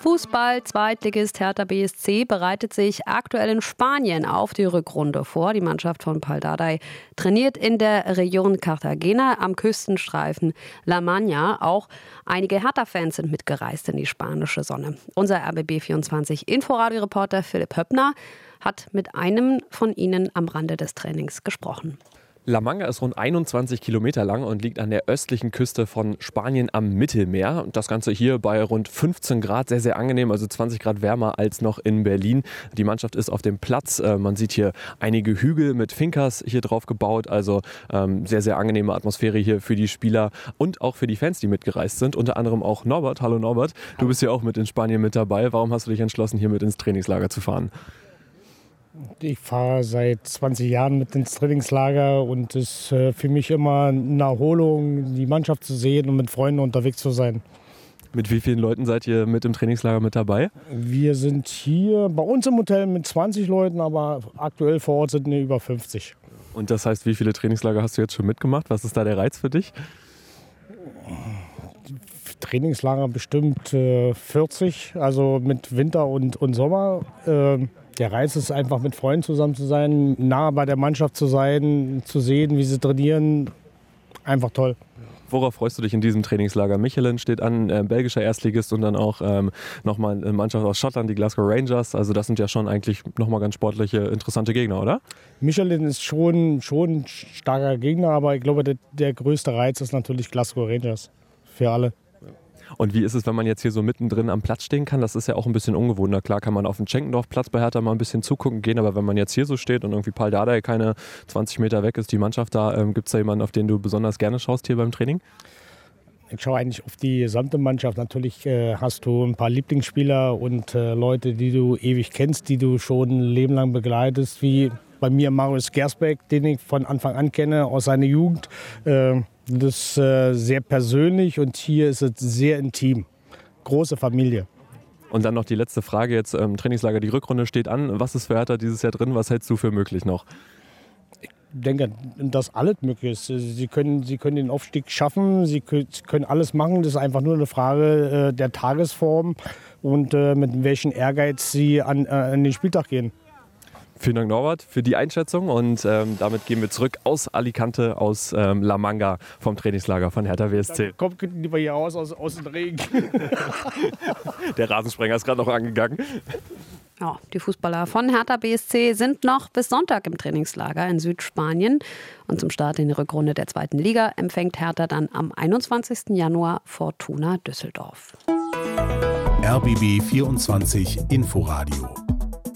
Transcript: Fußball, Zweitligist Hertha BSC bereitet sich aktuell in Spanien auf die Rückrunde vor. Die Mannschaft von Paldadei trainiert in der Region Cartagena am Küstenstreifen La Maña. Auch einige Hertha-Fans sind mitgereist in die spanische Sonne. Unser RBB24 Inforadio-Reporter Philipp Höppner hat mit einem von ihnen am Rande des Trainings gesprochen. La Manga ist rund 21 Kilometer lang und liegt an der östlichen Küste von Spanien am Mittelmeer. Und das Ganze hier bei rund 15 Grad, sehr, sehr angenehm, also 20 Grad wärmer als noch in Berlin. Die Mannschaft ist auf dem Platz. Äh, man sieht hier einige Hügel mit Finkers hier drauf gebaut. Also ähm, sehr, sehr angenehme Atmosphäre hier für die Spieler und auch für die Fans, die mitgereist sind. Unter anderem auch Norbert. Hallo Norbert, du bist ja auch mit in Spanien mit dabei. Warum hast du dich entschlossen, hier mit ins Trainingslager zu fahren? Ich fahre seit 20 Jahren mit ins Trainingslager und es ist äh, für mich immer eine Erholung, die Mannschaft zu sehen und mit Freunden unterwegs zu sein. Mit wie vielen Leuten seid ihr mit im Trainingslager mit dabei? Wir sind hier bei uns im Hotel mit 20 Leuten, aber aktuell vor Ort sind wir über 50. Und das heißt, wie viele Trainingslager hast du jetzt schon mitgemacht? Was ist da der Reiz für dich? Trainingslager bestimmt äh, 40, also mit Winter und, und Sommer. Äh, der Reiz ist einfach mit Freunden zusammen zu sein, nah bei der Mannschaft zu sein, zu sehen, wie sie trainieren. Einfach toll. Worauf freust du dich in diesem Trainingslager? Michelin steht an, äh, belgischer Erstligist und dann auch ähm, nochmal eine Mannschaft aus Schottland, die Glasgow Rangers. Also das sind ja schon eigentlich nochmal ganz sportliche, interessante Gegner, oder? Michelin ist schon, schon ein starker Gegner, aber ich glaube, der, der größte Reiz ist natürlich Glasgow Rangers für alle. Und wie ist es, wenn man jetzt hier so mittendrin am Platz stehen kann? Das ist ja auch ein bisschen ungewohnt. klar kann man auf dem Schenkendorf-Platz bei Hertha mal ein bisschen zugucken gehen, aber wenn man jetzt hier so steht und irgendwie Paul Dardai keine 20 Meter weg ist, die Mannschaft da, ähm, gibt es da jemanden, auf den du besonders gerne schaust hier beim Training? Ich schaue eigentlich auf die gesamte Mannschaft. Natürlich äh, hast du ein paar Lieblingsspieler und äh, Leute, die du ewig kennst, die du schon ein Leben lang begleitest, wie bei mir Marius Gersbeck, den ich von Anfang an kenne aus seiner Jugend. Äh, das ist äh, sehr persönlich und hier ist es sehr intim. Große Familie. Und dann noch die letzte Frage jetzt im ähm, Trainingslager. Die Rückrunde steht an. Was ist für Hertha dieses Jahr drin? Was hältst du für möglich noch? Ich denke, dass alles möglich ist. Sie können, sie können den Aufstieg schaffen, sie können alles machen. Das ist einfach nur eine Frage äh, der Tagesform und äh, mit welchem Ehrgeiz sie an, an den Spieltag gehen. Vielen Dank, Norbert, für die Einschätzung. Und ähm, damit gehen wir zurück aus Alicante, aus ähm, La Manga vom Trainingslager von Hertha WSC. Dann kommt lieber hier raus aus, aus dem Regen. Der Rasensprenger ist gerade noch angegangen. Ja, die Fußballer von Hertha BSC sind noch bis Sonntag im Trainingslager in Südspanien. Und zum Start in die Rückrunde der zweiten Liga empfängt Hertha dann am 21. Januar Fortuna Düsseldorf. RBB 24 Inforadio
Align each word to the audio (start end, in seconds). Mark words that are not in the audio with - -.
Fußball, 0.00 0.62
Zweitligist 0.62 1.40
Hertha 1.40 1.64
BSC 1.64 2.24
bereitet 2.24 2.72
sich 2.72 3.08
aktuell 3.08 3.48
in 3.48 3.60
Spanien 3.60 4.24
auf 4.24 4.54
die 4.54 4.64
Rückrunde 4.64 5.24
vor. 5.24 5.52
Die 5.52 5.60
Mannschaft 5.60 6.04
von 6.04 6.20
Paldadei 6.20 6.78
trainiert 7.16 7.56
in 7.56 7.78
der 7.78 8.16
Region 8.16 8.60
Cartagena 8.60 9.38
am 9.40 9.56
Küstenstreifen 9.56 10.52
La 10.84 10.98
Maña. 10.98 11.60
Auch 11.60 11.88
einige 12.24 12.62
Hertha-Fans 12.62 13.16
sind 13.16 13.32
mitgereist 13.32 13.88
in 13.88 13.96
die 13.96 14.06
spanische 14.06 14.62
Sonne. 14.62 14.96
Unser 15.16 15.38
RBB24 15.38 16.46
Inforadio-Reporter 16.46 17.42
Philipp 17.42 17.76
Höppner 17.76 18.14
hat 18.60 18.86
mit 18.92 19.16
einem 19.16 19.60
von 19.68 19.92
ihnen 19.94 20.30
am 20.34 20.46
Rande 20.46 20.76
des 20.76 20.94
Trainings 20.94 21.42
gesprochen. 21.42 21.98
La 22.48 22.62
Manga 22.62 22.86
ist 22.86 23.02
rund 23.02 23.18
21 23.18 23.82
Kilometer 23.82 24.24
lang 24.24 24.42
und 24.42 24.62
liegt 24.62 24.78
an 24.78 24.88
der 24.88 25.02
östlichen 25.06 25.50
Küste 25.50 25.86
von 25.86 26.16
Spanien 26.18 26.70
am 26.72 26.94
Mittelmeer. 26.94 27.62
Und 27.62 27.76
das 27.76 27.88
Ganze 27.88 28.10
hier 28.10 28.38
bei 28.38 28.62
rund 28.62 28.88
15 28.88 29.42
Grad, 29.42 29.68
sehr, 29.68 29.80
sehr 29.80 29.98
angenehm, 29.98 30.30
also 30.30 30.46
20 30.46 30.78
Grad 30.78 31.02
wärmer 31.02 31.38
als 31.38 31.60
noch 31.60 31.78
in 31.78 32.04
Berlin. 32.04 32.44
Die 32.72 32.84
Mannschaft 32.84 33.16
ist 33.16 33.28
auf 33.28 33.42
dem 33.42 33.58
Platz. 33.58 33.98
Äh, 33.98 34.16
man 34.16 34.34
sieht 34.34 34.52
hier 34.52 34.72
einige 34.98 35.32
Hügel 35.32 35.74
mit 35.74 35.92
Finkers 35.92 36.42
hier 36.46 36.62
drauf 36.62 36.86
gebaut. 36.86 37.28
Also 37.28 37.60
ähm, 37.92 38.24
sehr, 38.24 38.40
sehr 38.40 38.56
angenehme 38.56 38.94
Atmosphäre 38.94 39.36
hier 39.36 39.60
für 39.60 39.76
die 39.76 39.86
Spieler 39.86 40.30
und 40.56 40.80
auch 40.80 40.96
für 40.96 41.06
die 41.06 41.16
Fans, 41.16 41.40
die 41.40 41.48
mitgereist 41.48 41.98
sind. 41.98 42.16
Unter 42.16 42.38
anderem 42.38 42.62
auch 42.62 42.86
Norbert. 42.86 43.20
Hallo 43.20 43.38
Norbert, 43.38 43.74
du 43.98 44.08
bist 44.08 44.22
ja 44.22 44.30
auch 44.30 44.40
mit 44.40 44.56
in 44.56 44.64
Spanien 44.64 45.02
mit 45.02 45.14
dabei. 45.14 45.52
Warum 45.52 45.70
hast 45.74 45.86
du 45.86 45.90
dich 45.90 46.00
entschlossen, 46.00 46.38
hier 46.38 46.48
mit 46.48 46.62
ins 46.62 46.78
Trainingslager 46.78 47.28
zu 47.28 47.42
fahren? 47.42 47.70
Ich 49.20 49.38
fahre 49.38 49.84
seit 49.84 50.26
20 50.26 50.70
Jahren 50.70 50.98
mit 50.98 51.14
ins 51.14 51.34
Trainingslager 51.34 52.22
und 52.22 52.54
es 52.54 52.90
ist 52.90 52.92
äh, 52.92 53.12
für 53.12 53.28
mich 53.28 53.50
immer 53.50 53.86
eine 53.86 54.22
Erholung, 54.22 55.14
die 55.14 55.26
Mannschaft 55.26 55.64
zu 55.64 55.74
sehen 55.74 56.08
und 56.08 56.16
mit 56.16 56.30
Freunden 56.30 56.60
unterwegs 56.60 56.98
zu 56.98 57.10
sein. 57.10 57.42
Mit 58.14 58.30
wie 58.30 58.40
vielen 58.40 58.58
Leuten 58.58 58.86
seid 58.86 59.06
ihr 59.06 59.26
mit 59.26 59.44
im 59.44 59.52
Trainingslager 59.52 60.00
mit 60.00 60.16
dabei? 60.16 60.50
Wir 60.70 61.14
sind 61.14 61.48
hier 61.48 62.08
bei 62.08 62.22
uns 62.22 62.46
im 62.46 62.56
Hotel 62.56 62.86
mit 62.86 63.06
20 63.06 63.48
Leuten, 63.48 63.80
aber 63.80 64.20
aktuell 64.36 64.80
vor 64.80 64.96
Ort 64.96 65.10
sind 65.10 65.26
wir 65.26 65.40
über 65.40 65.60
50. 65.60 66.16
Und 66.54 66.70
das 66.70 66.86
heißt, 66.86 67.04
wie 67.04 67.14
viele 67.14 67.32
Trainingslager 67.32 67.82
hast 67.82 67.98
du 67.98 68.02
jetzt 68.02 68.14
schon 68.14 68.26
mitgemacht? 68.26 68.70
Was 68.70 68.84
ist 68.84 68.96
da 68.96 69.04
der 69.04 69.18
Reiz 69.18 69.38
für 69.38 69.50
dich? 69.50 69.72
Trainingslager 72.40 73.08
bestimmt 73.08 73.74
äh, 73.74 74.14
40, 74.14 74.94
also 74.94 75.40
mit 75.42 75.76
Winter 75.76 76.06
und, 76.06 76.36
und 76.36 76.54
Sommer. 76.54 77.02
Äh, 77.26 77.66
der 77.98 78.12
Reiz 78.12 78.36
ist 78.36 78.50
einfach 78.50 78.80
mit 78.80 78.94
Freunden 78.94 79.22
zusammen 79.22 79.54
zu 79.54 79.66
sein, 79.66 80.14
nah 80.18 80.50
bei 80.50 80.64
der 80.64 80.76
Mannschaft 80.76 81.16
zu 81.16 81.26
sein, 81.26 82.02
zu 82.04 82.20
sehen, 82.20 82.56
wie 82.56 82.64
sie 82.64 82.78
trainieren. 82.78 83.50
Einfach 84.24 84.50
toll. 84.50 84.76
Worauf 85.30 85.56
freust 85.56 85.76
du 85.76 85.82
dich 85.82 85.92
in 85.92 86.00
diesem 86.00 86.22
Trainingslager? 86.22 86.78
Michelin 86.78 87.18
steht 87.18 87.42
an, 87.42 87.68
äh, 87.68 87.84
belgischer 87.86 88.22
Erstligist 88.22 88.72
und 88.72 88.80
dann 88.80 88.96
auch 88.96 89.20
ähm, 89.20 89.50
nochmal 89.84 90.16
eine 90.16 90.32
Mannschaft 90.32 90.64
aus 90.64 90.78
Schottland, 90.78 91.10
die 91.10 91.14
Glasgow 91.14 91.44
Rangers. 91.46 91.94
Also 91.94 92.14
das 92.14 92.26
sind 92.26 92.38
ja 92.38 92.48
schon 92.48 92.66
eigentlich 92.66 93.02
nochmal 93.18 93.40
ganz 93.40 93.54
sportliche, 93.54 93.98
interessante 93.98 94.54
Gegner, 94.54 94.80
oder? 94.80 95.02
Michelin 95.40 95.84
ist 95.84 96.02
schon, 96.02 96.62
schon 96.62 97.00
ein 97.00 97.04
starker 97.06 97.76
Gegner, 97.76 98.10
aber 98.10 98.36
ich 98.36 98.42
glaube, 98.42 98.64
der, 98.64 98.76
der 98.92 99.12
größte 99.12 99.52
Reiz 99.52 99.82
ist 99.82 99.92
natürlich 99.92 100.30
Glasgow 100.30 100.66
Rangers 100.66 101.10
für 101.44 101.70
alle. 101.70 101.92
Und 102.76 102.94
wie 102.94 103.02
ist 103.02 103.14
es, 103.14 103.26
wenn 103.26 103.34
man 103.34 103.46
jetzt 103.46 103.62
hier 103.62 103.72
so 103.72 103.82
mittendrin 103.82 104.30
am 104.30 104.42
Platz 104.42 104.64
stehen 104.64 104.84
kann? 104.84 105.00
Das 105.00 105.16
ist 105.16 105.26
ja 105.28 105.34
auch 105.34 105.46
ein 105.46 105.52
bisschen 105.52 105.74
ungewohnt. 105.74 106.22
klar 106.24 106.40
kann 106.40 106.54
man 106.54 106.66
auf 106.66 106.76
dem 106.76 106.86
Schenkendorf-Platz 106.86 107.50
bei 107.50 107.60
Hertha 107.60 107.80
mal 107.80 107.92
ein 107.92 107.98
bisschen 107.98 108.22
zugucken 108.22 108.62
gehen, 108.62 108.78
aber 108.78 108.94
wenn 108.94 109.04
man 109.04 109.16
jetzt 109.16 109.32
hier 109.32 109.46
so 109.46 109.56
steht 109.56 109.84
und 109.84 109.92
irgendwie 109.92 110.10
Paul 110.10 110.30
Dardai 110.30 110.60
keine 110.60 110.94
20 111.26 111.58
Meter 111.58 111.82
weg 111.82 111.98
ist, 111.98 112.12
die 112.12 112.18
Mannschaft 112.18 112.54
da, 112.54 112.76
ähm, 112.76 112.94
gibt 112.94 113.08
es 113.08 113.12
da 113.12 113.18
jemanden, 113.18 113.42
auf 113.42 113.52
den 113.52 113.68
du 113.68 113.78
besonders 113.78 114.18
gerne 114.18 114.38
schaust 114.38 114.66
hier 114.66 114.76
beim 114.76 114.92
Training? 114.92 115.20
Ich 116.30 116.42
schaue 116.42 116.58
eigentlich 116.58 116.84
auf 116.84 116.96
die 116.96 117.20
gesamte 117.20 117.56
Mannschaft. 117.56 117.96
Natürlich 117.96 118.44
äh, 118.44 118.76
hast 118.76 119.06
du 119.06 119.24
ein 119.24 119.34
paar 119.34 119.48
Lieblingsspieler 119.48 120.38
und 120.38 120.74
äh, 120.74 120.92
Leute, 120.92 121.32
die 121.32 121.52
du 121.52 121.76
ewig 121.76 122.10
kennst, 122.10 122.50
die 122.50 122.58
du 122.58 122.78
schon 122.78 123.08
ein 123.08 123.22
Leben 123.22 123.54
lang 123.54 123.72
begleitest, 123.72 124.42
wie 124.42 124.70
bei 125.00 125.08
mir 125.08 125.30
Marius 125.30 125.72
Gersbeck, 125.72 126.28
den 126.28 126.44
ich 126.44 126.60
von 126.60 126.84
Anfang 126.84 127.16
an 127.16 127.32
kenne 127.32 127.64
aus 127.64 127.86
seiner 127.86 128.04
Jugend. 128.04 128.48
Äh, 128.84 129.22
das 129.48 129.96
ist 129.96 129.98
äh, 129.98 130.34
sehr 130.34 130.60
persönlich 130.60 131.40
und 131.40 131.56
hier 131.56 131.88
ist 131.88 132.02
es 132.02 132.12
sehr 132.16 132.58
intim. 132.58 133.06
Große 133.64 133.96
Familie. 133.96 134.46
Und 135.10 135.24
dann 135.24 135.34
noch 135.34 135.44
die 135.44 135.54
letzte 135.54 135.80
Frage 135.80 136.14
jetzt 136.14 136.34
im 136.34 136.42
ähm, 136.42 136.56
Trainingslager. 136.56 137.00
Die 137.00 137.08
Rückrunde 137.08 137.46
steht 137.46 137.66
an. 137.66 137.98
Was 137.98 138.14
ist 138.14 138.26
für 138.26 138.34
Hertha 138.34 138.58
dieses 138.58 138.82
Jahr 138.82 138.92
drin? 138.92 139.14
Was 139.14 139.30
hältst 139.30 139.48
du 139.48 139.56
für 139.56 139.70
möglich 139.70 140.04
noch? 140.04 140.26
Ich 141.22 141.30
denke, 141.50 141.92
dass 142.18 142.54
alles 142.54 142.76
möglich 142.82 143.12
ist. 143.12 143.26
Sie 143.26 143.68
können, 143.68 144.02
sie 144.02 144.18
können 144.18 144.36
den 144.36 144.50
Aufstieg 144.50 144.90
schaffen, 144.90 145.46
sie 145.46 145.62
können 145.62 146.24
alles 146.26 146.52
machen. 146.52 146.82
Das 146.82 146.88
ist 146.88 146.96
einfach 146.96 147.22
nur 147.22 147.34
eine 147.34 147.46
Frage 147.46 148.28
äh, 148.28 148.32
der 148.34 148.52
Tagesform 148.52 149.34
und 149.80 150.12
äh, 150.12 150.34
mit 150.34 150.62
welchem 150.62 150.92
Ehrgeiz 150.92 151.50
sie 151.52 151.80
an, 151.80 152.06
an 152.06 152.44
den 152.44 152.52
Spieltag 152.52 152.88
gehen. 152.88 153.12
Vielen 154.00 154.14
Dank, 154.14 154.28
Norbert, 154.28 154.62
für 154.62 154.82
die 154.82 154.94
Einschätzung. 154.94 155.48
Und 155.48 155.84
ähm, 155.84 156.16
damit 156.18 156.46
gehen 156.46 156.60
wir 156.60 156.70
zurück 156.70 156.98
aus 157.04 157.26
Alicante, 157.28 158.00
aus 158.00 158.32
ähm, 158.32 158.62
La 158.62 158.78
Manga 158.78 159.18
vom 159.40 159.56
Trainingslager 159.56 160.10
von 160.10 160.24
Hertha 160.24 160.52
WSC. 160.52 160.88
Dann 160.88 160.96
kommt 160.96 161.20
lieber 161.20 161.58
hier 161.58 161.72
raus 161.72 161.96
aus, 161.96 162.12
aus 162.12 162.36
dem 162.36 162.46
Regen. 162.46 162.78
Der 164.56 164.70
Rasensprenger 164.70 165.16
ist 165.16 165.24
gerade 165.24 165.38
noch 165.38 165.48
angegangen. 165.48 165.98
Ja, 167.00 167.18
die 167.32 167.38
Fußballer 167.38 167.86
von 167.86 168.08
Hertha 168.08 168.36
BSC 168.36 168.92
sind 168.92 169.22
noch 169.22 169.50
bis 169.50 169.68
Sonntag 169.68 170.06
im 170.06 170.16
Trainingslager 170.16 170.86
in 170.88 170.98
Südspanien. 170.98 171.78
Und 172.26 172.40
zum 172.40 172.50
Start 172.50 172.78
in 172.78 172.88
die 172.88 172.94
Rückrunde 172.94 173.34
der 173.34 173.46
zweiten 173.46 173.78
Liga 173.78 174.12
empfängt 174.16 174.58
Hertha 174.58 174.86
dann 174.86 175.08
am 175.12 175.32
21. 175.32 176.10
Januar 176.10 176.62
Fortuna 176.64 177.36
Düsseldorf. 177.38 178.16
RBB 179.44 180.02
24 180.02 180.98
Inforadio 181.10 182.17